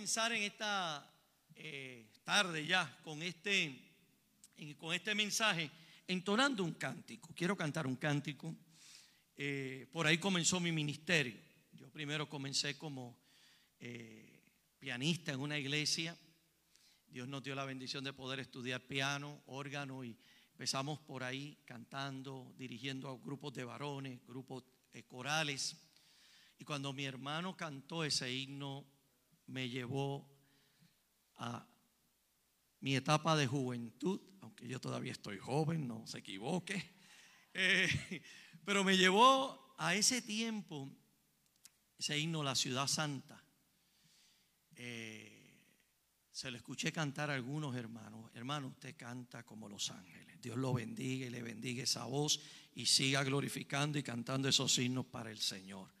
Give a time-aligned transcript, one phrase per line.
[0.00, 1.14] comenzar en esta
[1.54, 3.78] eh, tarde ya con este,
[4.78, 5.70] con este mensaje
[6.08, 7.28] entonando un cántico.
[7.34, 8.56] Quiero cantar un cántico.
[9.36, 11.38] Eh, por ahí comenzó mi ministerio.
[11.72, 13.14] Yo primero comencé como
[13.78, 14.40] eh,
[14.78, 16.16] pianista en una iglesia.
[17.06, 20.16] Dios nos dio la bendición de poder estudiar piano, órgano y
[20.52, 24.64] empezamos por ahí cantando, dirigiendo a grupos de varones, grupos
[25.08, 25.76] corales.
[26.58, 28.86] Y cuando mi hermano cantó ese himno,
[29.50, 30.28] me llevó
[31.36, 31.66] a
[32.80, 36.94] mi etapa de juventud, aunque yo todavía estoy joven, no se equivoque,
[37.54, 38.22] eh,
[38.64, 40.90] pero me llevó a ese tiempo,
[41.98, 43.44] ese himno, la ciudad santa.
[44.76, 45.40] Eh,
[46.30, 50.40] se le escuché cantar a algunos hermanos, hermano, usted canta como los ángeles.
[50.40, 52.40] Dios lo bendiga y le bendiga esa voz
[52.74, 55.92] y siga glorificando y cantando esos himnos para el Señor.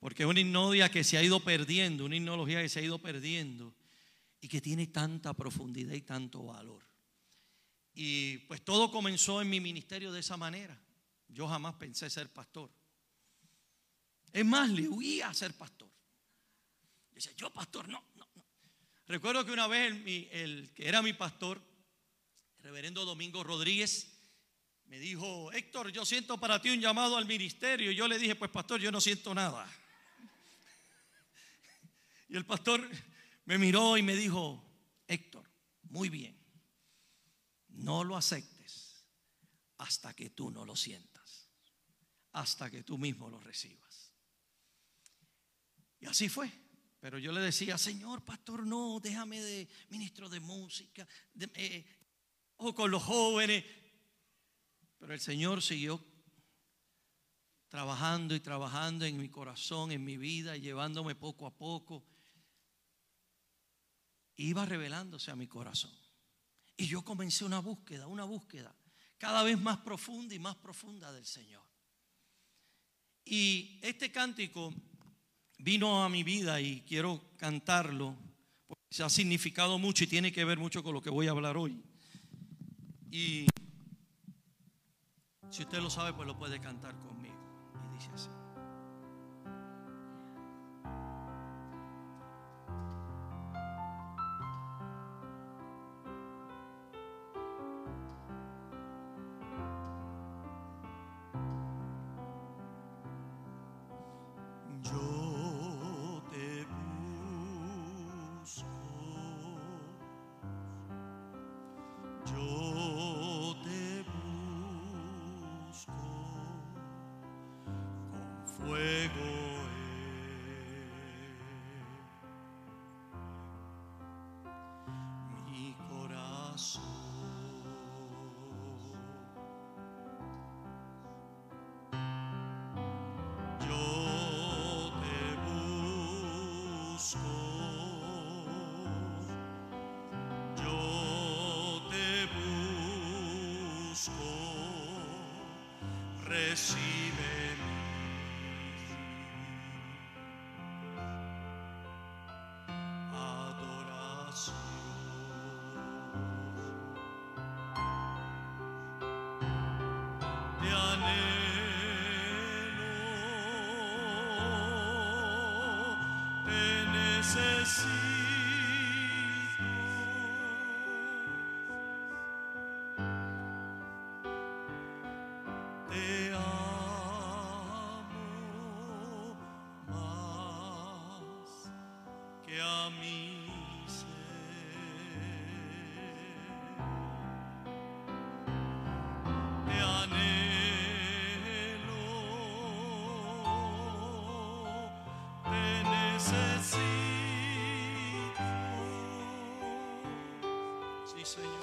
[0.00, 2.98] Porque es una himnología que se ha ido perdiendo, una himnología que se ha ido
[2.98, 3.74] perdiendo
[4.40, 6.82] y que tiene tanta profundidad y tanto valor.
[7.94, 10.78] Y pues todo comenzó en mi ministerio de esa manera.
[11.28, 12.70] Yo jamás pensé ser pastor.
[14.32, 15.90] Es más, le huía a ser pastor.
[17.14, 18.44] Dice, yo pastor, no, no, no.
[19.06, 19.92] Recuerdo que una vez
[20.32, 21.60] el que era mi pastor,
[22.56, 24.16] el reverendo Domingo Rodríguez,
[24.86, 27.90] me dijo, Héctor, yo siento para ti un llamado al ministerio.
[27.90, 29.70] Y yo le dije, pues pastor, yo no siento nada.
[32.30, 32.88] Y el pastor
[33.44, 34.64] me miró y me dijo,
[35.08, 35.50] Héctor,
[35.82, 36.38] muy bien,
[37.70, 39.04] no lo aceptes
[39.78, 41.48] hasta que tú no lo sientas,
[42.30, 44.12] hasta que tú mismo lo recibas.
[45.98, 46.48] Y así fue.
[47.00, 51.08] Pero yo le decía, Señor, pastor, no, déjame de ministro de música,
[51.54, 51.84] eh,
[52.58, 53.64] o con los jóvenes.
[54.98, 56.00] Pero el Señor siguió
[57.68, 62.06] trabajando y trabajando en mi corazón, en mi vida, llevándome poco a poco
[64.48, 65.92] iba revelándose a mi corazón.
[66.76, 68.74] Y yo comencé una búsqueda, una búsqueda
[69.18, 71.62] cada vez más profunda y más profunda del Señor.
[73.24, 74.72] Y este cántico
[75.58, 78.16] vino a mi vida y quiero cantarlo
[78.66, 81.32] porque se ha significado mucho y tiene que ver mucho con lo que voy a
[81.32, 81.82] hablar hoy.
[83.10, 83.46] Y
[85.50, 87.36] si usted lo sabe, pues lo puede cantar conmigo.
[87.90, 88.39] Y dice así.
[146.56, 147.09] See.
[182.90, 184.06] a mi ser.
[189.66, 190.34] Te anhelo,
[195.44, 196.80] te necesito.
[201.06, 201.59] Sí, Señor.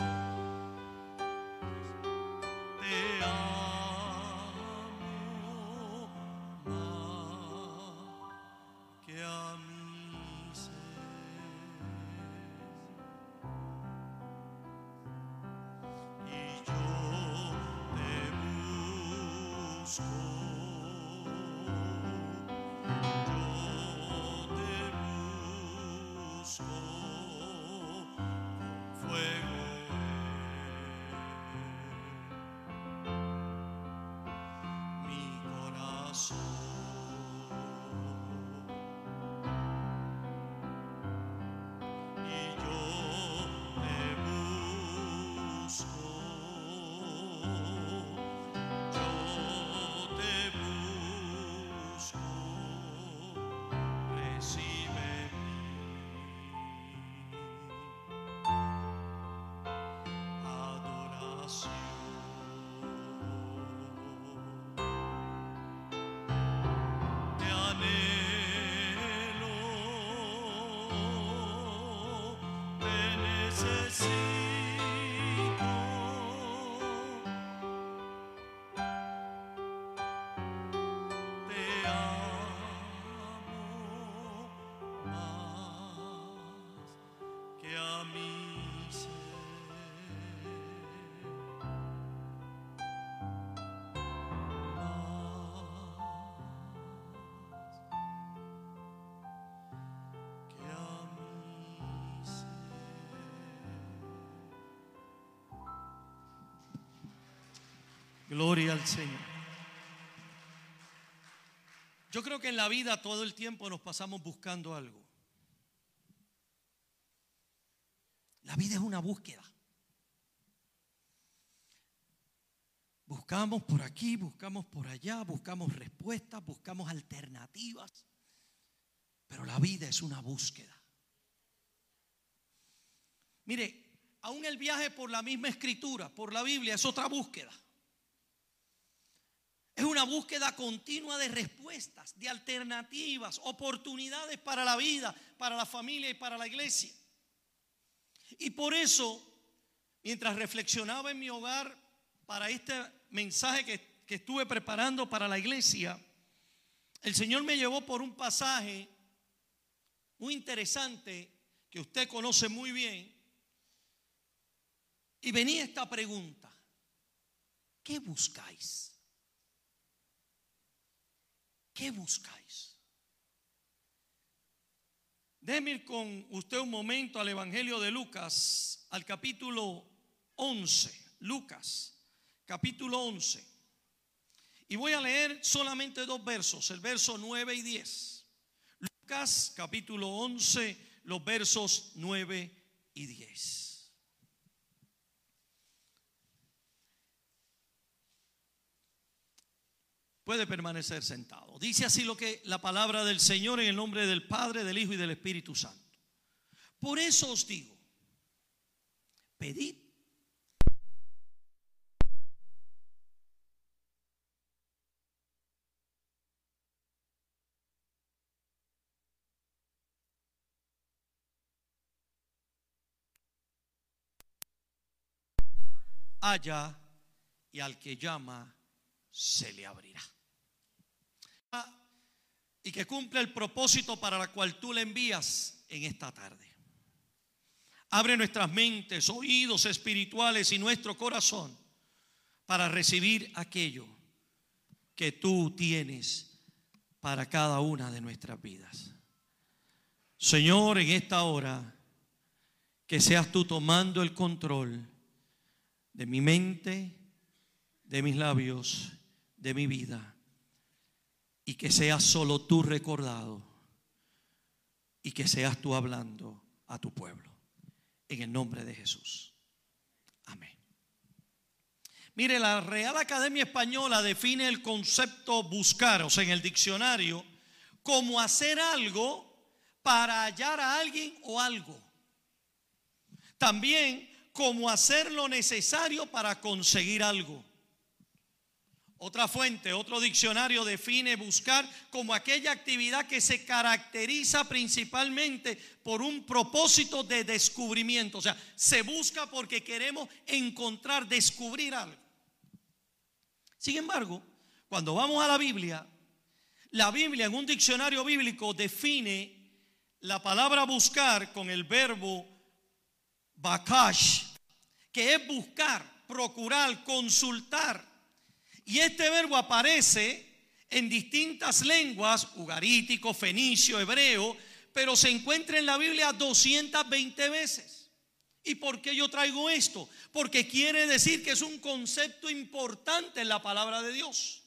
[19.98, 20.27] school.
[108.28, 109.38] Gloria al Señor.
[112.12, 115.06] Yo creo que en la vida todo el tiempo nos pasamos buscando algo.
[118.44, 119.44] La vida es una búsqueda.
[123.06, 128.06] Buscamos por aquí, buscamos por allá, buscamos respuestas, buscamos alternativas.
[129.28, 130.74] Pero la vida es una búsqueda.
[133.46, 133.86] Mire,
[134.22, 137.52] aún el viaje por la misma escritura, por la Biblia, es otra búsqueda.
[139.78, 146.10] Es una búsqueda continua de respuestas, de alternativas, oportunidades para la vida, para la familia
[146.10, 146.92] y para la iglesia.
[148.40, 149.22] Y por eso,
[150.02, 151.78] mientras reflexionaba en mi hogar
[152.26, 152.74] para este
[153.12, 156.04] mensaje que, que estuve preparando para la iglesia,
[157.04, 158.90] el Señor me llevó por un pasaje
[160.18, 161.32] muy interesante
[161.70, 163.16] que usted conoce muy bien.
[165.22, 166.52] Y venía esta pregunta,
[167.84, 168.97] ¿qué buscáis?
[171.78, 172.76] ¿Qué buscáis?
[175.40, 179.88] Déjeme ir con usted un momento al Evangelio de Lucas, al capítulo
[180.38, 180.92] 11.
[181.20, 181.96] Lucas,
[182.48, 183.46] capítulo 11.
[184.70, 188.26] Y voy a leer solamente dos versos, el verso 9 y 10.
[188.80, 192.52] Lucas, capítulo 11, los versos 9
[192.96, 193.67] y 10.
[200.28, 201.58] Puede permanecer sentado.
[201.58, 204.92] Dice así lo que la palabra del Señor en el nombre del Padre, del Hijo
[204.92, 205.98] y del Espíritu Santo.
[206.82, 207.80] Por eso os digo,
[209.38, 209.78] pedid.
[226.20, 226.78] Allá
[227.54, 228.54] y al que llama
[229.10, 230.02] se le abrirá
[232.68, 236.46] y que cumpla el propósito para la cual tú le envías en esta tarde.
[237.92, 241.58] Abre nuestras mentes, oídos espirituales y nuestro corazón
[242.46, 243.88] para recibir aquello
[244.96, 246.42] que tú tienes
[247.00, 248.94] para cada una de nuestras vidas.
[250.18, 251.74] Señor, en esta hora,
[252.86, 254.90] que seas tú tomando el control
[255.94, 256.98] de mi mente,
[257.84, 258.92] de mis labios,
[259.38, 260.17] de mi vida
[261.48, 263.42] y que seas solo tú recordado
[265.02, 267.32] y que seas tú hablando a tu pueblo.
[268.10, 269.34] En el nombre de Jesús.
[270.26, 270.54] Amén.
[272.16, 277.24] Mire, la Real Academia Española define el concepto buscar, o sea, en el diccionario,
[277.82, 279.26] como hacer algo
[279.82, 281.82] para hallar a alguien o algo.
[283.38, 287.42] También como hacer lo necesario para conseguir algo.
[289.00, 296.26] Otra fuente, otro diccionario define buscar como aquella actividad que se caracteriza principalmente por un
[296.26, 298.18] propósito de descubrimiento.
[298.18, 301.96] O sea, se busca porque queremos encontrar, descubrir algo.
[303.60, 304.24] Sin embargo,
[304.68, 305.86] cuando vamos a la Biblia,
[306.72, 309.38] la Biblia en un diccionario bíblico define
[310.00, 312.26] la palabra buscar con el verbo
[313.36, 314.24] bakash,
[314.92, 317.97] que es buscar, procurar, consultar
[318.68, 320.28] y este verbo aparece
[320.70, 324.36] en distintas lenguas, ugarítico, fenicio, hebreo,
[324.74, 327.90] pero se encuentra en la Biblia 220 veces.
[328.44, 329.90] ¿Y por qué yo traigo esto?
[330.12, 334.44] Porque quiere decir que es un concepto importante en la palabra de Dios.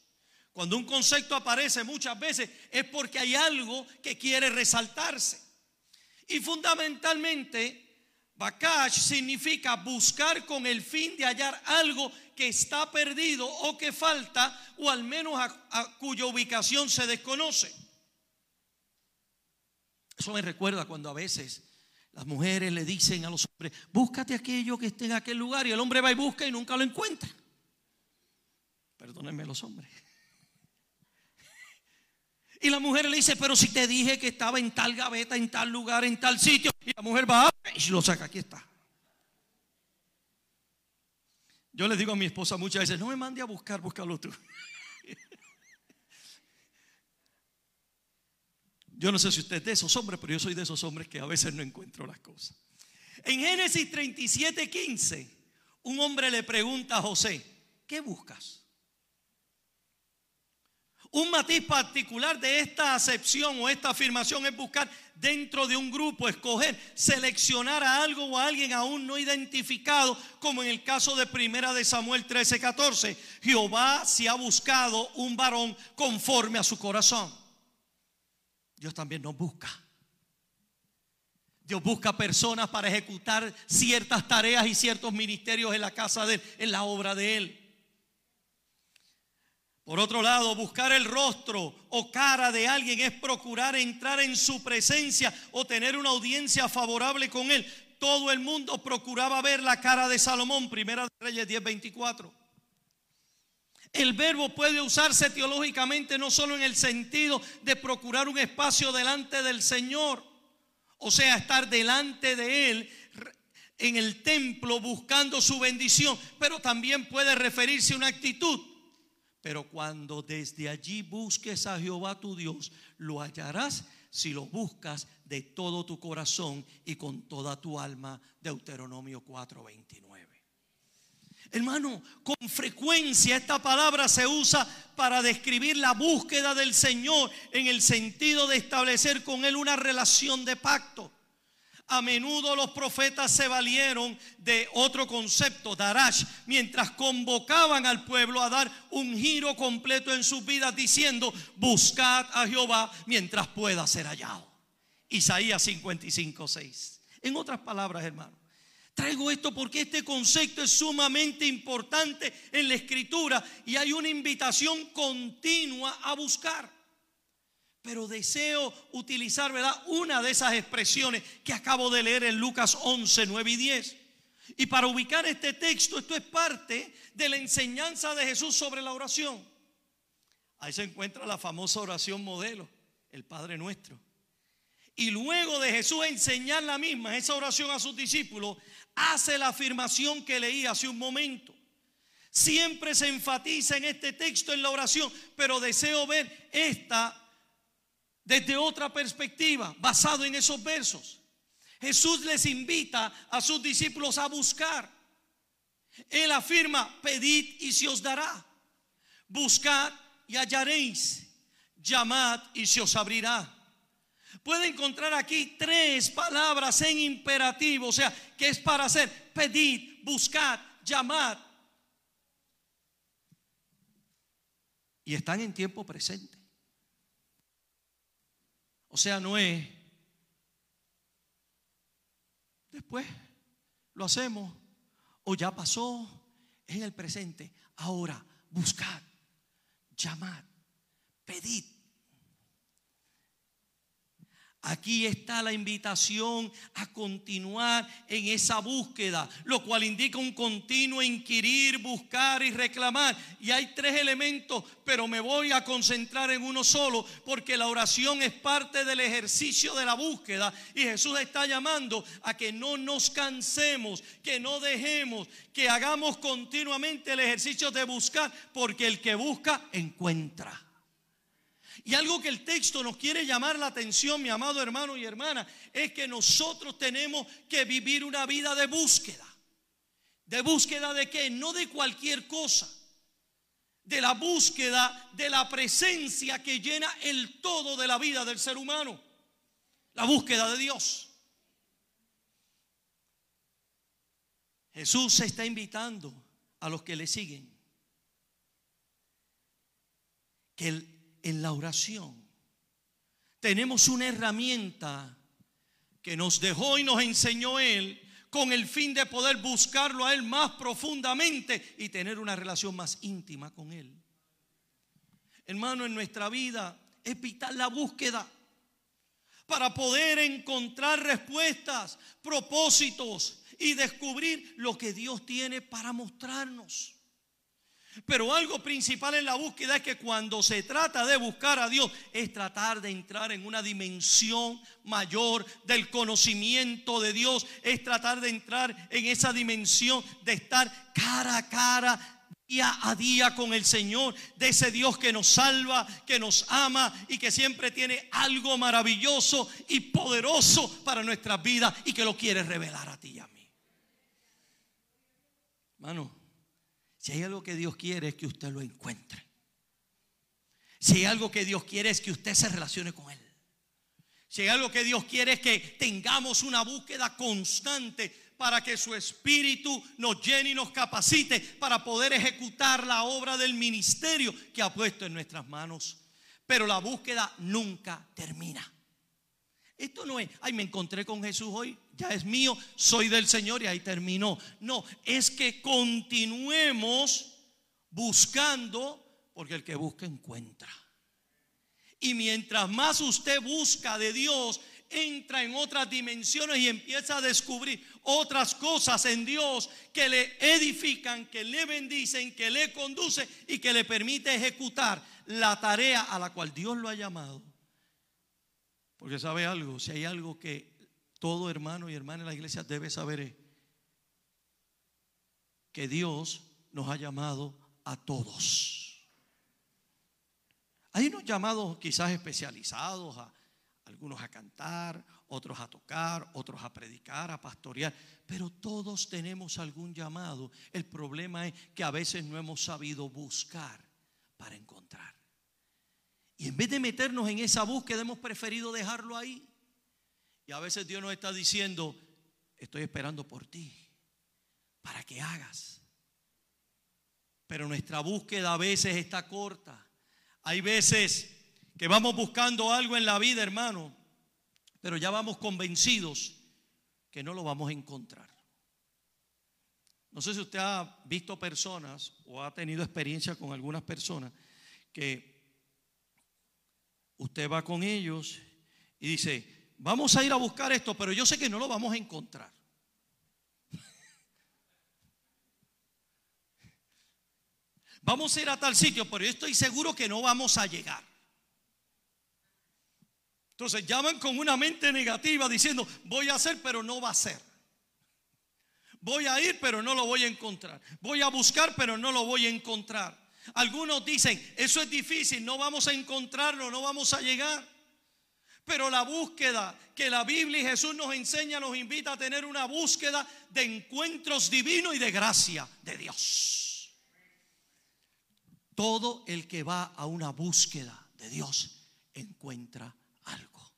[0.53, 5.41] Cuando un concepto aparece muchas veces es porque hay algo que quiere resaltarse.
[6.29, 7.90] Y fundamentalmente
[8.41, 14.59] Bakash significa buscar con el fin de hallar algo que está perdido o que falta
[14.79, 15.39] o al menos
[15.99, 17.71] cuya ubicación se desconoce.
[20.17, 21.63] Eso me recuerda cuando a veces
[22.13, 25.73] las mujeres le dicen a los hombres, búscate aquello que esté en aquel lugar y
[25.73, 27.29] el hombre va y busca y nunca lo encuentra.
[28.97, 29.91] Perdónenme los hombres.
[32.61, 35.51] Y la mujer le dice, pero si te dije que estaba en tal gaveta, en
[35.51, 36.71] tal lugar, en tal sitio.
[36.85, 38.67] Y la mujer va y lo saca, aquí está.
[41.73, 44.31] Yo le digo a mi esposa muchas veces, no me mande a buscar, búscalo tú.
[48.89, 51.09] Yo no sé si usted es de esos hombres, pero yo soy de esos hombres
[51.09, 52.55] que a veces no encuentro las cosas.
[53.25, 55.39] En Génesis 37, 15,
[55.85, 57.43] un hombre le pregunta a José,
[57.87, 58.60] ¿qué buscas?
[61.13, 66.29] Un matiz particular de esta acepción o esta afirmación es buscar dentro de un grupo,
[66.29, 71.27] escoger, seleccionar a algo o a alguien aún no identificado, como en el caso de
[71.27, 73.17] Primera de Samuel 13, 14.
[73.43, 77.35] Jehová se ha buscado un varón conforme a su corazón.
[78.77, 79.69] Dios también nos busca.
[81.65, 86.43] Dios busca personas para ejecutar ciertas tareas y ciertos ministerios en la casa de Él,
[86.59, 87.60] en la obra de Él.
[89.91, 94.63] Por otro lado, buscar el rostro o cara de alguien es procurar entrar en su
[94.63, 97.67] presencia o tener una audiencia favorable con él.
[97.99, 102.33] Todo el mundo procuraba ver la cara de Salomón, Primera de Reyes 10:24.
[103.93, 109.43] El verbo puede usarse teológicamente no solo en el sentido de procurar un espacio delante
[109.43, 110.23] del Señor,
[110.99, 112.91] o sea, estar delante de Él
[113.77, 118.70] en el templo buscando su bendición, pero también puede referirse a una actitud
[119.43, 125.43] pero cuando desde allí busques a Jehová tu Dios, lo hallarás si lo buscas de
[125.43, 128.21] todo tu corazón y con toda tu alma.
[128.41, 130.21] Deuteronomio 4:29.
[131.53, 137.83] Hermano, con frecuencia esta palabra se usa para describir la búsqueda del Señor en el
[137.83, 141.13] sentido de establecer con Él una relación de pacto.
[141.93, 148.49] A menudo los profetas se valieron de otro concepto, Darash, mientras convocaban al pueblo a
[148.49, 154.49] dar un giro completo en sus vidas diciendo, buscad a Jehová mientras pueda ser hallado.
[155.09, 157.01] Isaías 55, 6.
[157.23, 158.39] En otras palabras, hermano,
[158.95, 164.87] traigo esto porque este concepto es sumamente importante en la escritura y hay una invitación
[164.93, 166.80] continua a buscar.
[167.83, 169.83] Pero deseo utilizar, ¿verdad?
[169.87, 173.97] Una de esas expresiones que acabo de leer en Lucas 11, 9 y 10.
[174.57, 178.93] Y para ubicar este texto, esto es parte de la enseñanza de Jesús sobre la
[178.93, 179.43] oración.
[180.59, 182.69] Ahí se encuentra la famosa oración modelo,
[183.13, 183.99] el Padre Nuestro.
[184.95, 188.59] Y luego de Jesús enseñar la misma, esa oración a sus discípulos,
[188.95, 191.55] hace la afirmación que leí hace un momento.
[192.31, 197.17] Siempre se enfatiza en este texto en la oración, pero deseo ver esta
[198.25, 201.21] desde otra perspectiva, basado en esos versos.
[201.81, 204.89] Jesús les invita a sus discípulos a buscar.
[206.09, 208.45] Él afirma, pedid y se os dará.
[209.29, 209.93] Buscad
[210.27, 211.27] y hallaréis.
[211.77, 213.57] Llamad y se os abrirá.
[214.43, 219.33] Puede encontrar aquí tres palabras en imperativo, o sea, que es para hacer.
[219.33, 221.39] Pedid, buscad, llamad.
[225.05, 226.30] Y están en tiempo presente.
[228.91, 229.67] O sea, no es,
[232.73, 233.07] después
[233.95, 234.53] lo hacemos
[235.25, 236.09] o ya pasó,
[236.67, 237.53] es en el presente.
[237.77, 239.01] Ahora, buscad,
[239.97, 240.43] llamad,
[241.25, 241.65] pedid
[244.63, 251.79] Aquí está la invitación a continuar en esa búsqueda, lo cual indica un continuo inquirir,
[251.79, 253.17] buscar y reclamar.
[253.41, 258.21] Y hay tres elementos, pero me voy a concentrar en uno solo, porque la oración
[258.21, 260.53] es parte del ejercicio de la búsqueda.
[260.75, 267.13] Y Jesús está llamando a que no nos cansemos, que no dejemos, que hagamos continuamente
[267.13, 270.70] el ejercicio de buscar, porque el que busca encuentra.
[271.85, 275.47] Y algo que el texto nos quiere llamar la atención, mi amado hermano y hermana,
[275.73, 279.27] es que nosotros tenemos que vivir una vida de búsqueda.
[280.27, 281.31] ¿De búsqueda de qué?
[281.31, 282.71] No de cualquier cosa.
[283.83, 288.57] De la búsqueda de la presencia que llena el todo de la vida del ser
[288.57, 289.01] humano.
[289.95, 291.09] La búsqueda de Dios.
[294.73, 296.15] Jesús se está invitando
[296.61, 297.51] a los que le siguen
[300.61, 302.29] que el en la oración.
[303.41, 305.17] Tenemos una herramienta
[306.03, 308.01] que nos dejó y nos enseñó Él
[308.31, 312.99] con el fin de poder buscarlo a Él más profundamente y tener una relación más
[313.03, 313.93] íntima con Él.
[315.47, 318.27] Hermano, en nuestra vida es vital la búsqueda
[319.47, 326.95] para poder encontrar respuestas, propósitos y descubrir lo que Dios tiene para mostrarnos.
[328.07, 331.91] Pero algo principal en la búsqueda es que cuando se trata de buscar a Dios
[332.13, 338.29] es tratar de entrar en una dimensión mayor del conocimiento de Dios, es tratar de
[338.29, 344.15] entrar en esa dimensión de estar cara a cara día a día con el Señor,
[344.37, 349.49] de ese Dios que nos salva, que nos ama y que siempre tiene algo maravilloso
[349.69, 353.49] y poderoso para nuestras vidas y que lo quiere revelar a ti y a mí.
[355.79, 356.20] Hermano,
[357.01, 359.27] si hay algo que Dios quiere es que usted lo encuentre.
[360.79, 363.19] Si hay algo que Dios quiere es que usted se relacione con Él.
[364.29, 368.95] Si hay algo que Dios quiere es que tengamos una búsqueda constante para que su
[368.95, 374.73] espíritu nos llene y nos capacite para poder ejecutar la obra del ministerio que ha
[374.73, 375.97] puesto en nuestras manos.
[376.47, 378.63] Pero la búsqueda nunca termina.
[379.79, 383.63] Esto no es, ay, me encontré con Jesús hoy, ya es mío, soy del Señor
[383.63, 384.39] y ahí terminó.
[384.61, 387.35] No, es que continuemos
[387.91, 390.71] buscando, porque el que busca encuentra.
[392.01, 397.87] Y mientras más usted busca de Dios, entra en otras dimensiones y empieza a descubrir
[398.03, 403.75] otras cosas en Dios que le edifican, que le bendicen, que le conducen y que
[403.75, 407.43] le permite ejecutar la tarea a la cual Dios lo ha llamado.
[408.97, 410.80] Porque sabe algo, si hay algo que
[411.21, 413.35] todo hermano y hermana en la iglesia debe saber es
[415.73, 419.09] que Dios nos ha llamado a todos.
[420.93, 423.33] Hay unos llamados quizás especializados, a,
[423.85, 427.95] algunos a cantar, otros a tocar, otros a predicar, a pastorear,
[428.27, 430.51] pero todos tenemos algún llamado.
[430.73, 433.85] El problema es que a veces no hemos sabido buscar
[434.37, 435.15] para encontrar.
[436.37, 439.50] Y en vez de meternos en esa búsqueda, hemos preferido dejarlo ahí.
[440.51, 441.97] Y a veces Dios nos está diciendo,
[442.57, 443.73] estoy esperando por ti,
[444.83, 445.81] para que hagas.
[447.47, 449.89] Pero nuestra búsqueda a veces está corta.
[450.43, 451.37] Hay veces
[451.79, 453.97] que vamos buscando algo en la vida, hermano,
[454.81, 456.35] pero ya vamos convencidos
[457.13, 458.29] que no lo vamos a encontrar.
[460.11, 464.33] No sé si usted ha visto personas o ha tenido experiencia con algunas personas
[464.93, 465.45] que
[467.19, 468.41] usted va con ellos
[468.99, 471.93] y dice, vamos a ir a buscar esto, pero yo sé que no lo vamos
[471.93, 472.53] a encontrar.
[478.03, 481.05] Vamos a ir a tal sitio, pero yo estoy seguro que no vamos a llegar.
[483.53, 487.39] Entonces llaman con una mente negativa diciendo, voy a hacer, pero no va a ser.
[489.03, 490.81] Voy a ir, pero no lo voy a encontrar.
[491.01, 493.19] Voy a buscar, pero no lo voy a encontrar.
[493.55, 497.80] Algunos dicen, eso es difícil, no vamos a encontrarlo, no vamos a llegar.
[498.71, 502.67] Pero la búsqueda que la Biblia y Jesús nos enseña nos invita a tener una
[502.67, 506.89] búsqueda de encuentros divinos y de gracia de Dios.
[508.77, 511.81] Todo el que va a una búsqueda de Dios
[512.15, 513.73] encuentra algo.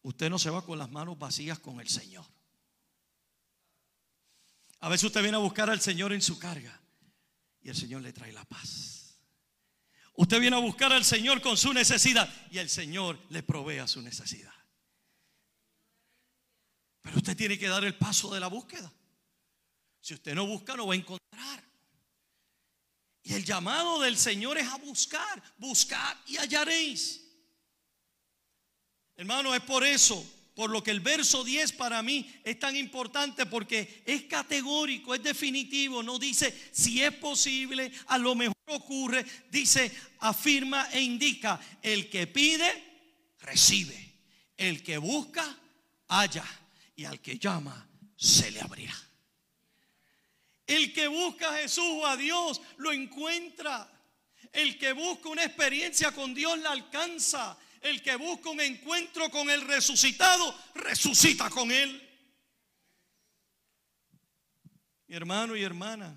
[0.00, 2.24] Usted no se va con las manos vacías con el Señor.
[4.80, 6.80] A veces usted viene a buscar al Señor en su carga
[7.60, 9.07] y el Señor le trae la paz.
[10.18, 13.86] Usted viene a buscar al Señor con su necesidad y el Señor le provee a
[13.86, 14.52] su necesidad.
[17.00, 18.92] Pero usted tiene que dar el paso de la búsqueda.
[20.00, 21.64] Si usted no busca, no va a encontrar.
[23.22, 27.24] Y el llamado del Señor es a buscar, buscar y hallaréis.
[29.14, 33.46] Hermano, es por eso por lo que el verso 10 para mí es tan importante
[33.46, 39.92] porque es categórico, es definitivo, no dice si es posible, a lo mejor ocurre, dice,
[40.18, 42.66] afirma e indica, el que pide,
[43.38, 44.16] recibe,
[44.56, 45.46] el que busca,
[46.08, 46.44] halla,
[46.96, 49.00] y al que llama, se le abrirá.
[50.66, 53.88] El que busca a Jesús o a Dios, lo encuentra.
[54.52, 57.56] El que busca una experiencia con Dios la alcanza.
[57.80, 62.04] El que busca un encuentro con el resucitado, resucita con él.
[65.06, 66.16] Mi hermano y hermana,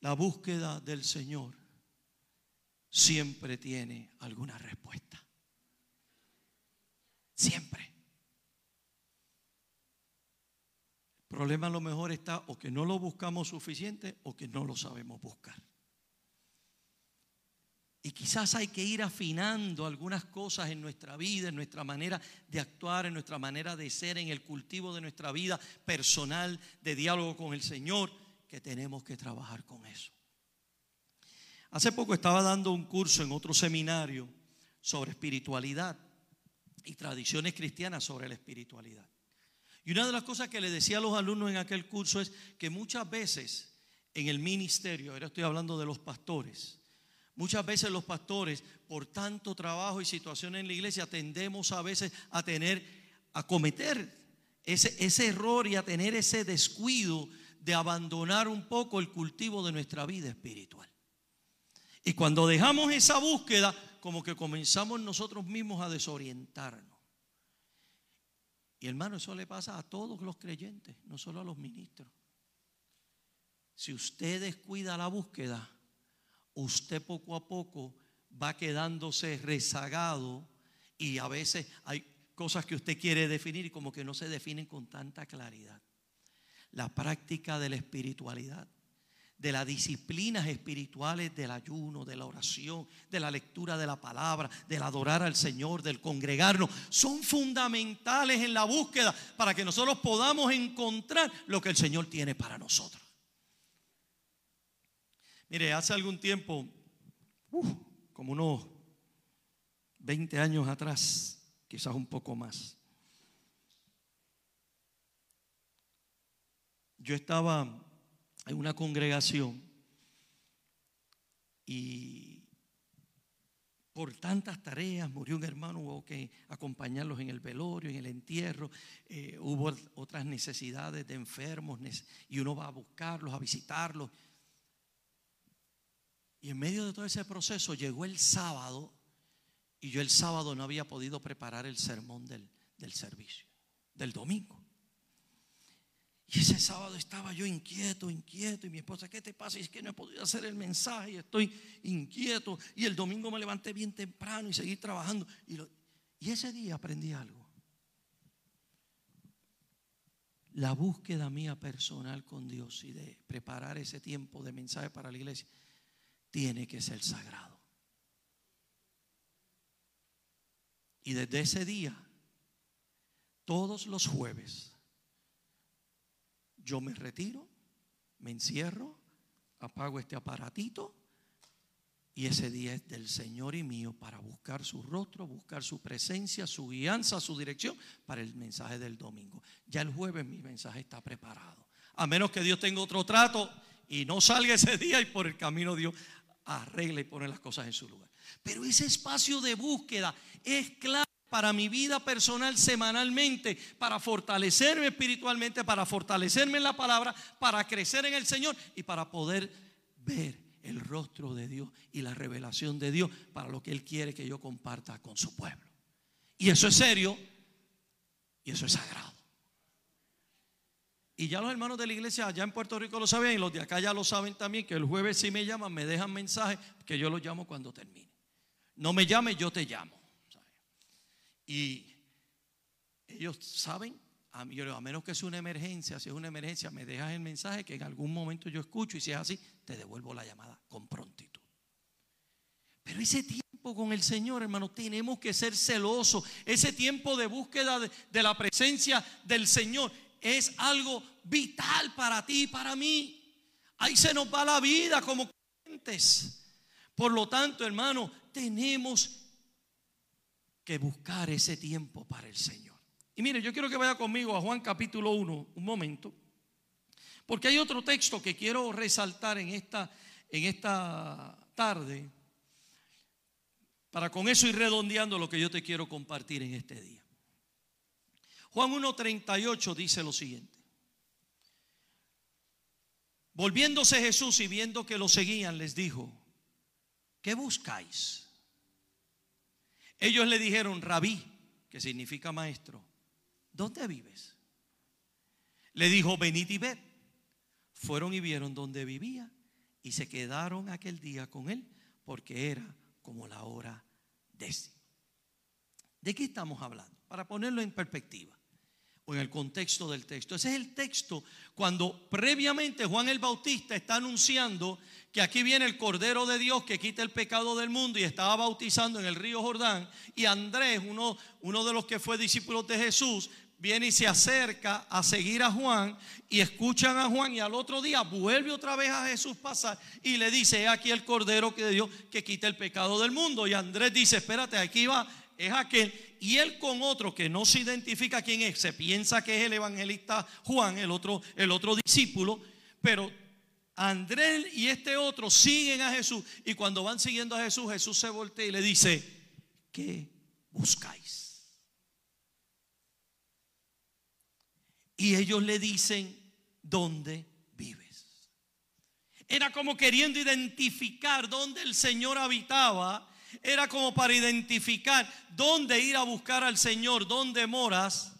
[0.00, 1.54] la búsqueda del Señor
[2.90, 5.22] siempre tiene alguna respuesta.
[7.34, 7.92] Siempre.
[11.28, 14.64] El problema a lo mejor está o que no lo buscamos suficiente o que no
[14.64, 15.62] lo sabemos buscar.
[18.06, 22.60] Y quizás hay que ir afinando algunas cosas en nuestra vida, en nuestra manera de
[22.60, 27.36] actuar, en nuestra manera de ser, en el cultivo de nuestra vida personal, de diálogo
[27.36, 28.12] con el Señor,
[28.46, 30.12] que tenemos que trabajar con eso.
[31.72, 34.28] Hace poco estaba dando un curso en otro seminario
[34.80, 35.98] sobre espiritualidad
[36.84, 39.10] y tradiciones cristianas sobre la espiritualidad.
[39.84, 42.30] Y una de las cosas que le decía a los alumnos en aquel curso es
[42.56, 43.80] que muchas veces
[44.14, 46.78] en el ministerio, ahora estoy hablando de los pastores,
[47.36, 52.10] Muchas veces los pastores, por tanto trabajo y situación en la iglesia, tendemos a veces
[52.30, 52.82] a tener,
[53.34, 54.10] a cometer
[54.64, 57.28] ese, error y a tener ese descuido
[57.60, 60.88] de abandonar un poco el cultivo de nuestra vida espiritual.
[62.04, 66.98] Y cuando dejamos esa búsqueda, como que comenzamos nosotros mismos a desorientarnos.
[68.80, 72.08] Y hermano, eso le pasa a todos los creyentes, no solo a los ministros.
[73.74, 75.75] Si usted descuida la búsqueda,
[76.56, 77.94] usted poco a poco
[78.42, 80.48] va quedándose rezagado
[80.98, 84.66] y a veces hay cosas que usted quiere definir y como que no se definen
[84.66, 85.80] con tanta claridad.
[86.72, 88.68] La práctica de la espiritualidad,
[89.38, 94.50] de las disciplinas espirituales del ayuno, de la oración, de la lectura de la palabra,
[94.66, 100.52] del adorar al Señor, del congregarnos, son fundamentales en la búsqueda para que nosotros podamos
[100.52, 103.05] encontrar lo que el Señor tiene para nosotros.
[105.48, 106.68] Mire, hace algún tiempo,
[108.12, 108.66] como unos
[110.00, 112.76] 20 años atrás, quizás un poco más,
[116.98, 117.80] yo estaba
[118.46, 119.62] en una congregación
[121.64, 122.42] y
[123.92, 128.70] por tantas tareas murió un hermano, hubo que acompañarlos en el velorio, en el entierro,
[129.06, 131.80] eh, hubo otras necesidades de enfermos
[132.28, 134.10] y uno va a buscarlos, a visitarlos.
[136.46, 138.94] Y en medio de todo ese proceso llegó el sábado
[139.80, 142.48] y yo el sábado no había podido preparar el sermón del,
[142.92, 143.48] servicio,
[143.96, 144.64] del domingo.
[146.28, 148.68] Y ese sábado estaba yo inquieto, inquieto.
[148.68, 149.58] Y mi esposa, ¿qué te pasa?
[149.58, 152.56] Y es que no he podido hacer el mensaje y estoy inquieto.
[152.76, 155.26] Y el domingo me levanté bien temprano y seguí trabajando.
[155.48, 155.58] Y,
[156.20, 157.44] y ese día aprendí algo.
[160.52, 165.18] La búsqueda mía personal con Dios y de preparar ese tiempo de mensaje para la
[165.18, 165.48] iglesia
[166.30, 167.60] tiene que ser sagrado.
[171.02, 171.96] Y desde ese día,
[173.44, 174.72] todos los jueves,
[176.56, 177.48] yo me retiro,
[178.18, 178.98] me encierro,
[179.60, 180.94] apago este aparatito
[182.14, 186.46] y ese día es del Señor y mío para buscar su rostro, buscar su presencia,
[186.46, 189.42] su guianza, su dirección para el mensaje del domingo.
[189.66, 191.68] Ya el jueves mi mensaje está preparado.
[191.94, 193.50] A menos que Dios tenga otro trato
[193.86, 195.94] y no salga ese día y por el camino Dios
[196.46, 198.10] arregla y pone las cosas en su lugar.
[198.42, 205.64] Pero ese espacio de búsqueda es clave para mi vida personal semanalmente, para fortalecerme espiritualmente,
[205.64, 209.52] para fortalecerme en la palabra, para crecer en el Señor y para poder
[209.98, 214.14] ver el rostro de Dios y la revelación de Dios para lo que Él quiere
[214.14, 215.66] que yo comparta con su pueblo.
[216.38, 217.18] Y eso es serio
[218.44, 219.15] y eso es sagrado.
[221.16, 223.50] Y ya los hermanos de la iglesia allá en Puerto Rico lo saben y los
[223.52, 226.58] de acá ya lo saben también, que el jueves si me llaman, me dejan mensaje,
[226.84, 228.10] que yo los llamo cuando termine.
[228.76, 229.98] No me llame, yo te llamo.
[231.46, 231.86] Y
[233.06, 233.98] ellos saben,
[234.32, 237.76] a, menos que sea una emergencia, si es una emergencia, me dejas el mensaje que
[237.76, 241.40] en algún momento yo escucho y si es así, te devuelvo la llamada con prontitud.
[242.82, 246.24] Pero ese tiempo con el Señor, hermano, tenemos que ser celosos.
[246.44, 252.46] Ese tiempo de búsqueda de la presencia del Señor es algo vital para ti y
[252.46, 253.22] para mí.
[253.78, 255.30] Ahí se nos va la vida como
[255.62, 256.42] clientes.
[256.94, 259.26] Por lo tanto, hermano, tenemos
[260.64, 262.76] que buscar ese tiempo para el Señor.
[263.14, 266.12] Y mire, yo quiero que vaya conmigo a Juan capítulo 1, un momento,
[267.24, 269.90] porque hay otro texto que quiero resaltar en esta,
[270.28, 272.10] en esta tarde,
[273.90, 277.05] para con eso ir redondeando lo que yo te quiero compartir en este día.
[278.56, 280.58] Juan 1.38 dice lo siguiente.
[283.34, 286.10] Volviéndose Jesús y viendo que lo seguían, les dijo,
[287.20, 288.30] ¿qué buscáis?
[289.98, 291.22] Ellos le dijeron, rabí,
[291.68, 292.82] que significa maestro,
[293.52, 294.34] ¿dónde vives?
[295.74, 296.78] Le dijo, venid y ved.
[297.74, 299.30] Fueron y vieron dónde vivía
[299.82, 301.68] y se quedaron aquel día con él
[302.04, 303.84] porque era como la hora
[304.32, 304.80] décima.
[306.00, 306.96] ¿De qué estamos hablando?
[307.06, 308.35] Para ponerlo en perspectiva
[309.06, 310.34] o en el contexto del texto.
[310.34, 311.22] Ese es el texto
[311.54, 314.78] cuando previamente Juan el Bautista está anunciando
[315.12, 318.36] que aquí viene el Cordero de Dios que quita el pecado del mundo y estaba
[318.36, 319.88] bautizando en el río Jordán.
[320.14, 324.86] Y Andrés, uno, uno de los que fue discípulo de Jesús, viene y se acerca
[324.90, 325.96] a seguir a Juan
[326.28, 330.16] y escuchan a Juan y al otro día vuelve otra vez a Jesús pasar y
[330.16, 333.46] le dice, aquí el Cordero de Dios que quita el pecado del mundo.
[333.46, 337.60] Y Andrés dice, espérate, aquí va es aquel, y él con otro que no se
[337.60, 342.40] identifica quién es, se piensa que es el evangelista Juan, el otro, el otro discípulo,
[342.80, 343.12] pero
[343.76, 348.08] Andrés y este otro siguen a Jesús, y cuando van siguiendo a Jesús, Jesús se
[348.08, 349.04] voltea y le dice,
[349.70, 350.08] ¿qué
[350.50, 351.26] buscáis?
[354.96, 356.16] Y ellos le dicen,
[356.62, 358.06] ¿dónde vives?
[359.28, 363.06] Era como queriendo identificar dónde el Señor habitaba
[363.42, 368.12] era como para identificar dónde ir a buscar al Señor, dónde moras.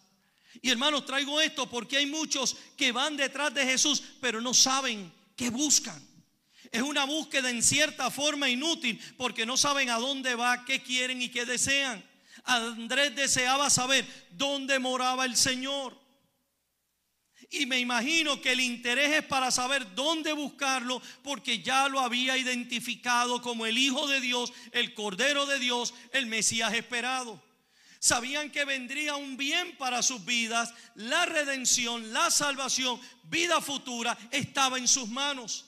[0.61, 5.11] Y hermanos, traigo esto porque hay muchos que van detrás de Jesús, pero no saben
[5.35, 6.01] qué buscan.
[6.71, 11.21] Es una búsqueda en cierta forma inútil porque no saben a dónde va, qué quieren
[11.21, 12.03] y qué desean.
[12.43, 15.97] Andrés deseaba saber dónde moraba el Señor.
[17.49, 22.37] Y me imagino que el interés es para saber dónde buscarlo porque ya lo había
[22.37, 27.41] identificado como el Hijo de Dios, el Cordero de Dios, el Mesías esperado.
[27.99, 34.77] Sabían que vendría un bien para sus vidas, la redención, la salvación, vida futura estaba
[34.77, 35.66] en sus manos.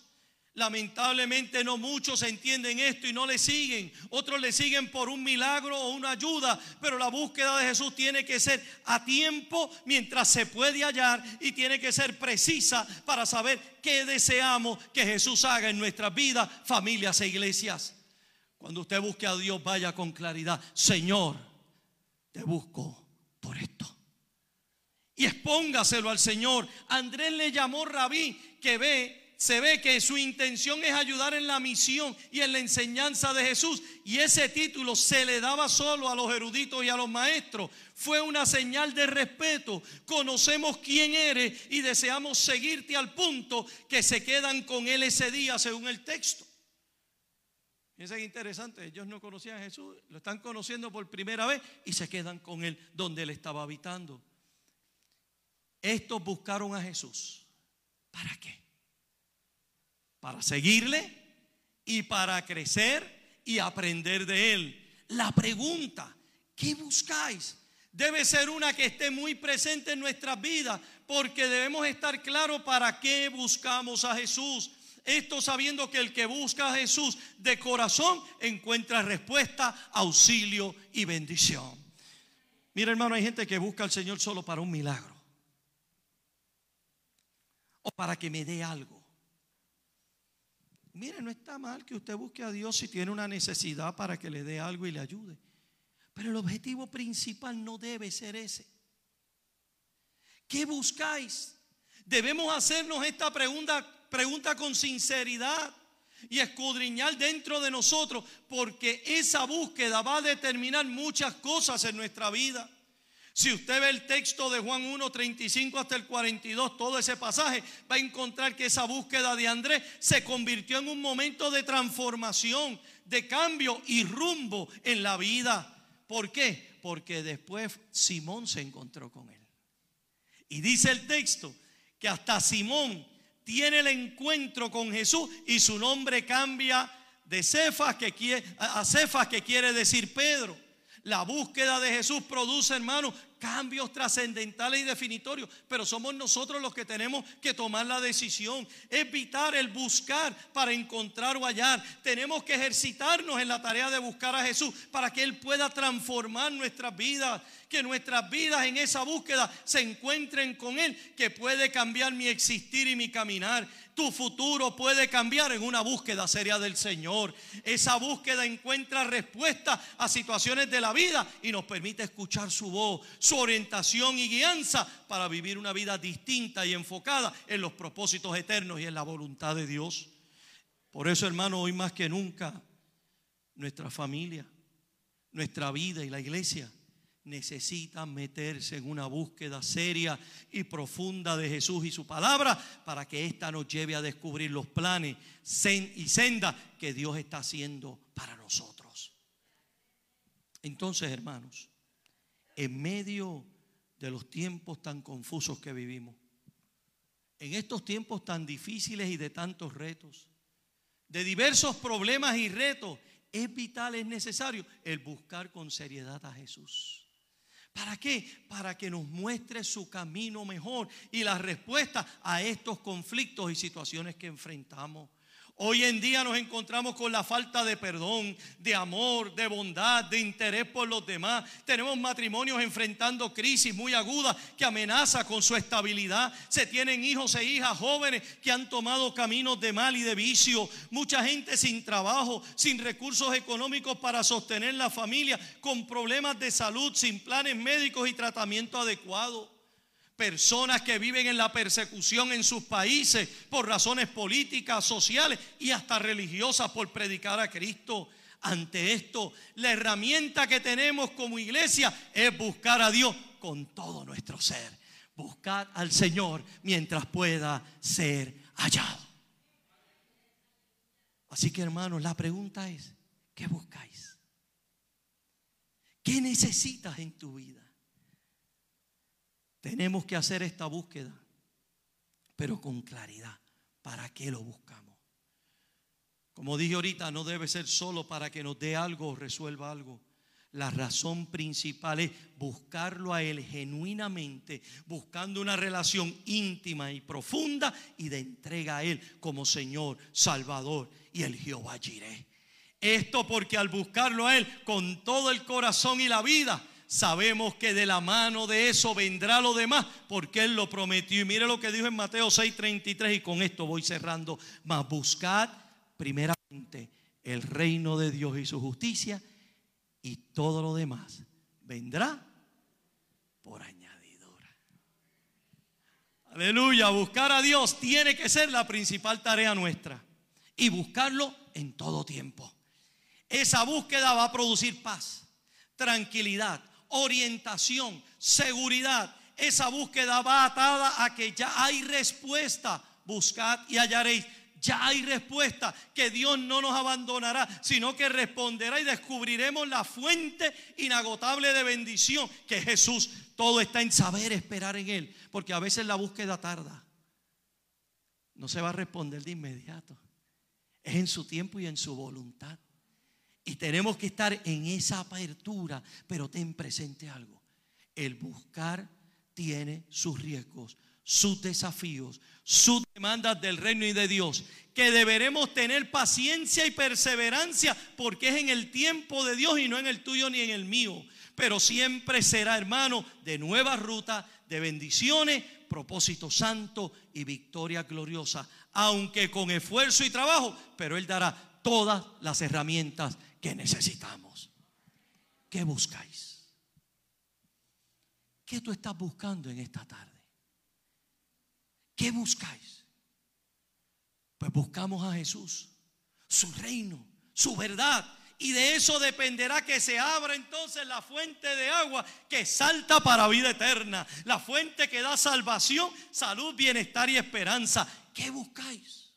[0.60, 3.94] Lamentablemente no muchos entienden esto y no le siguen.
[4.10, 6.60] Otros le siguen por un milagro o una ayuda.
[6.82, 11.54] Pero la búsqueda de Jesús tiene que ser a tiempo mientras se puede hallar y
[11.54, 17.22] tiene que ser precisa para saber qué deseamos que Jesús haga en nuestras vidas, familias
[17.22, 17.96] e iglesias.
[18.58, 20.60] Cuando usted busque a Dios, vaya con claridad.
[20.74, 21.38] Señor,
[22.34, 23.02] te busco
[23.40, 23.98] por esto.
[25.16, 26.68] Y expóngaselo al Señor.
[26.90, 31.62] Andrés le llamó rabí que ve se ve que su intención es ayudar en la
[31.62, 33.82] misión y en la enseñanza de Jesús.
[34.04, 37.72] Y ese título se le daba solo a los eruditos y a los maestros.
[37.96, 39.82] Fue una señal de respeto.
[40.06, 45.58] Conocemos quién eres y deseamos seguirte al punto que se quedan con él ese día
[45.58, 46.46] según el texto.
[47.96, 52.10] Es interesante, ellos no conocían a Jesús, lo están conociendo por primera vez y se
[52.10, 54.22] quedan con él donde él estaba habitando.
[55.82, 57.46] Estos buscaron a Jesús.
[58.12, 58.69] ¿Para qué?
[60.20, 61.12] Para seguirle
[61.86, 64.90] y para crecer y aprender de él.
[65.10, 66.16] La pregunta,
[66.56, 67.58] ¿qué buscáis?
[67.92, 73.00] Debe ser una que esté muy presente en nuestras vidas, porque debemos estar claros para
[73.00, 74.72] qué buscamos a Jesús.
[75.04, 81.80] Esto sabiendo que el que busca a Jesús de corazón encuentra respuesta, auxilio y bendición.
[82.76, 85.16] Mira hermano, hay gente que busca al Señor solo para un milagro.
[87.82, 88.99] O para que me dé algo.
[91.00, 94.30] Mire, no está mal que usted busque a Dios si tiene una necesidad para que
[94.30, 95.38] le dé algo y le ayude.
[96.14, 98.68] Pero el objetivo principal no debe ser ese.
[100.46, 101.56] ¿Qué buscáis?
[102.06, 105.74] Debemos hacernos esta pregunta, pregunta con sinceridad
[106.30, 112.30] y escudriñar dentro de nosotros, porque esa búsqueda va a determinar muchas cosas en nuestra
[112.30, 112.70] vida.
[113.40, 117.64] Si usted ve el texto de Juan 1, 35 hasta el 42, todo ese pasaje,
[117.90, 122.78] va a encontrar que esa búsqueda de Andrés se convirtió en un momento de transformación,
[123.06, 125.74] de cambio y rumbo en la vida.
[126.06, 126.80] ¿Por qué?
[126.82, 129.40] Porque después Simón se encontró con él.
[130.50, 131.56] Y dice el texto
[131.98, 133.08] que hasta Simón
[133.46, 136.92] tiene el encuentro con Jesús y su nombre cambia
[137.24, 140.58] de Cefas que quiere, a Cefas que quiere decir Pedro.
[141.04, 146.86] La búsqueda de Jesús produce, hermano, cambios trascendentales y definitorios, pero somos nosotros los que
[146.86, 151.84] tenemos que tomar la decisión, evitar el buscar para encontrar o hallar.
[152.04, 156.52] Tenemos que ejercitarnos en la tarea de buscar a Jesús para que Él pueda transformar
[156.52, 162.14] nuestras vidas, que nuestras vidas en esa búsqueda se encuentren con Él, que puede cambiar
[162.14, 163.68] mi existir y mi caminar.
[164.00, 167.36] Tu futuro puede cambiar en una búsqueda seria del Señor.
[167.66, 173.06] Esa búsqueda encuentra respuesta a situaciones de la vida y nos permite escuchar su voz,
[173.30, 178.80] su orientación y guianza para vivir una vida distinta y enfocada en los propósitos eternos
[178.80, 180.10] y en la voluntad de Dios.
[180.90, 182.60] Por eso, hermano, hoy más que nunca,
[183.54, 184.48] nuestra familia,
[185.32, 186.72] nuestra vida y la iglesia
[187.26, 190.20] necesitan meterse en una búsqueda seria
[190.52, 194.66] y profunda de Jesús y su palabra para que ésta nos lleve a descubrir los
[194.66, 195.16] planes
[195.64, 199.14] y senda que Dios está haciendo para nosotros.
[200.64, 201.70] Entonces, hermanos,
[202.60, 203.46] en medio
[204.00, 206.14] de los tiempos tan confusos que vivimos,
[207.40, 210.28] en estos tiempos tan difíciles y de tantos retos,
[211.08, 213.00] de diversos problemas y retos,
[213.32, 217.08] es vital, es necesario el buscar con seriedad a Jesús.
[217.72, 218.30] ¿Para qué?
[218.50, 224.18] Para que nos muestre su camino mejor y la respuesta a estos conflictos y situaciones
[224.18, 225.10] que enfrentamos.
[225.62, 230.18] Hoy en día nos encontramos con la falta de perdón, de amor, de bondad, de
[230.18, 231.44] interés por los demás.
[231.66, 236.34] Tenemos matrimonios enfrentando crisis muy agudas que amenaza con su estabilidad.
[236.48, 240.70] Se tienen hijos e hijas jóvenes que han tomado caminos de mal y de vicio.
[240.92, 246.94] Mucha gente sin trabajo, sin recursos económicos para sostener la familia, con problemas de salud,
[246.96, 249.59] sin planes médicos y tratamiento adecuado
[250.20, 255.98] personas que viven en la persecución en sus países por razones políticas, sociales y hasta
[255.98, 258.10] religiosas por predicar a Cristo.
[258.42, 264.42] Ante esto, la herramienta que tenemos como iglesia es buscar a Dios con todo nuestro
[264.42, 264.78] ser.
[265.16, 269.08] Buscar al Señor mientras pueda ser hallado.
[271.30, 272.94] Así que hermanos, la pregunta es,
[273.34, 274.18] ¿qué buscáis?
[276.04, 277.69] ¿Qué necesitas en tu vida?
[279.62, 281.14] Tenemos que hacer esta búsqueda,
[282.36, 283.38] pero con claridad.
[283.82, 284.98] ¿Para qué lo buscamos?
[286.34, 290.02] Como dije ahorita, no debe ser solo para que nos dé algo o resuelva algo.
[290.54, 298.10] La razón principal es buscarlo a Él genuinamente, buscando una relación íntima y profunda y
[298.10, 302.26] de entrega a Él como Señor, Salvador y el Jehová Jireh.
[302.82, 307.76] Esto porque al buscarlo a Él con todo el corazón y la vida, sabemos que
[307.76, 311.22] de la mano de eso vendrá lo demás, porque Él lo prometió.
[311.22, 314.40] Y mire lo que dijo en Mateo 6:33 y con esto voy cerrando.
[314.64, 315.50] Mas buscad
[315.96, 316.90] primeramente
[317.24, 319.22] el reino de Dios y su justicia
[320.02, 321.22] y todo lo demás
[321.62, 322.26] vendrá
[323.44, 324.58] por añadidura.
[326.32, 330.04] Aleluya, buscar a Dios tiene que ser la principal tarea nuestra
[330.56, 332.52] y buscarlo en todo tiempo.
[333.28, 335.28] Esa búsqueda va a producir paz,
[335.76, 339.16] tranquilidad, orientación, seguridad.
[339.38, 342.84] Esa búsqueda va atada a que ya hay respuesta.
[343.06, 344.26] Buscad y hallaréis
[344.62, 350.54] ya hay respuesta, que Dios no nos abandonará, sino que responderá y descubriremos la fuente
[350.78, 353.10] inagotable de bendición, que Jesús.
[353.36, 356.86] Todo está en saber esperar en Él, porque a veces la búsqueda tarda.
[358.36, 359.98] No se va a responder de inmediato.
[360.84, 362.58] Es en su tiempo y en su voluntad.
[363.50, 367.42] Y tenemos que estar en esa apertura, pero ten presente algo.
[367.96, 368.88] El buscar
[369.34, 374.44] tiene sus riesgos, sus desafíos, sus demandas del reino y de Dios,
[374.76, 379.80] que deberemos tener paciencia y perseverancia porque es en el tiempo de Dios y no
[379.80, 381.04] en el tuyo ni en el mío.
[381.34, 389.32] Pero siempre será, hermano, de nueva ruta, de bendiciones, propósito santo y victoria gloriosa, aunque
[389.32, 394.52] con esfuerzo y trabajo, pero Él dará todas las herramientas que necesitamos.
[395.50, 396.48] ¿Qué buscáis?
[398.46, 400.20] ¿Qué tú estás buscando en esta tarde?
[401.96, 402.86] ¿Qué buscáis?
[404.38, 405.70] Pues buscamos a Jesús,
[406.28, 408.18] su reino, su verdad.
[408.38, 413.28] Y de eso dependerá que se abra entonces la fuente de agua que salta para
[413.28, 414.08] vida eterna.
[414.24, 417.86] La fuente que da salvación, salud, bienestar y esperanza.
[418.14, 419.09] ¿Qué buscáis?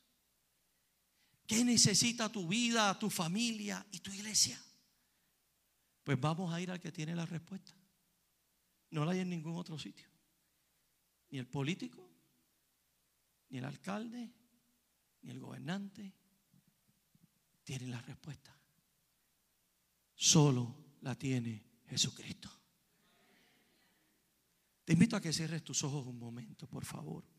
[1.53, 4.59] ¿Qué necesita tu vida, tu familia y tu iglesia?
[6.03, 7.75] Pues vamos a ir al que tiene la respuesta.
[8.91, 10.09] No la hay en ningún otro sitio.
[11.29, 12.11] Ni el político,
[13.51, 14.33] ni el alcalde,
[15.21, 16.15] ni el gobernante
[17.65, 18.59] tienen la respuesta.
[20.15, 22.51] Solo la tiene Jesucristo.
[24.87, 27.32] Te invito a que cierres tus ojos un momento, por favor.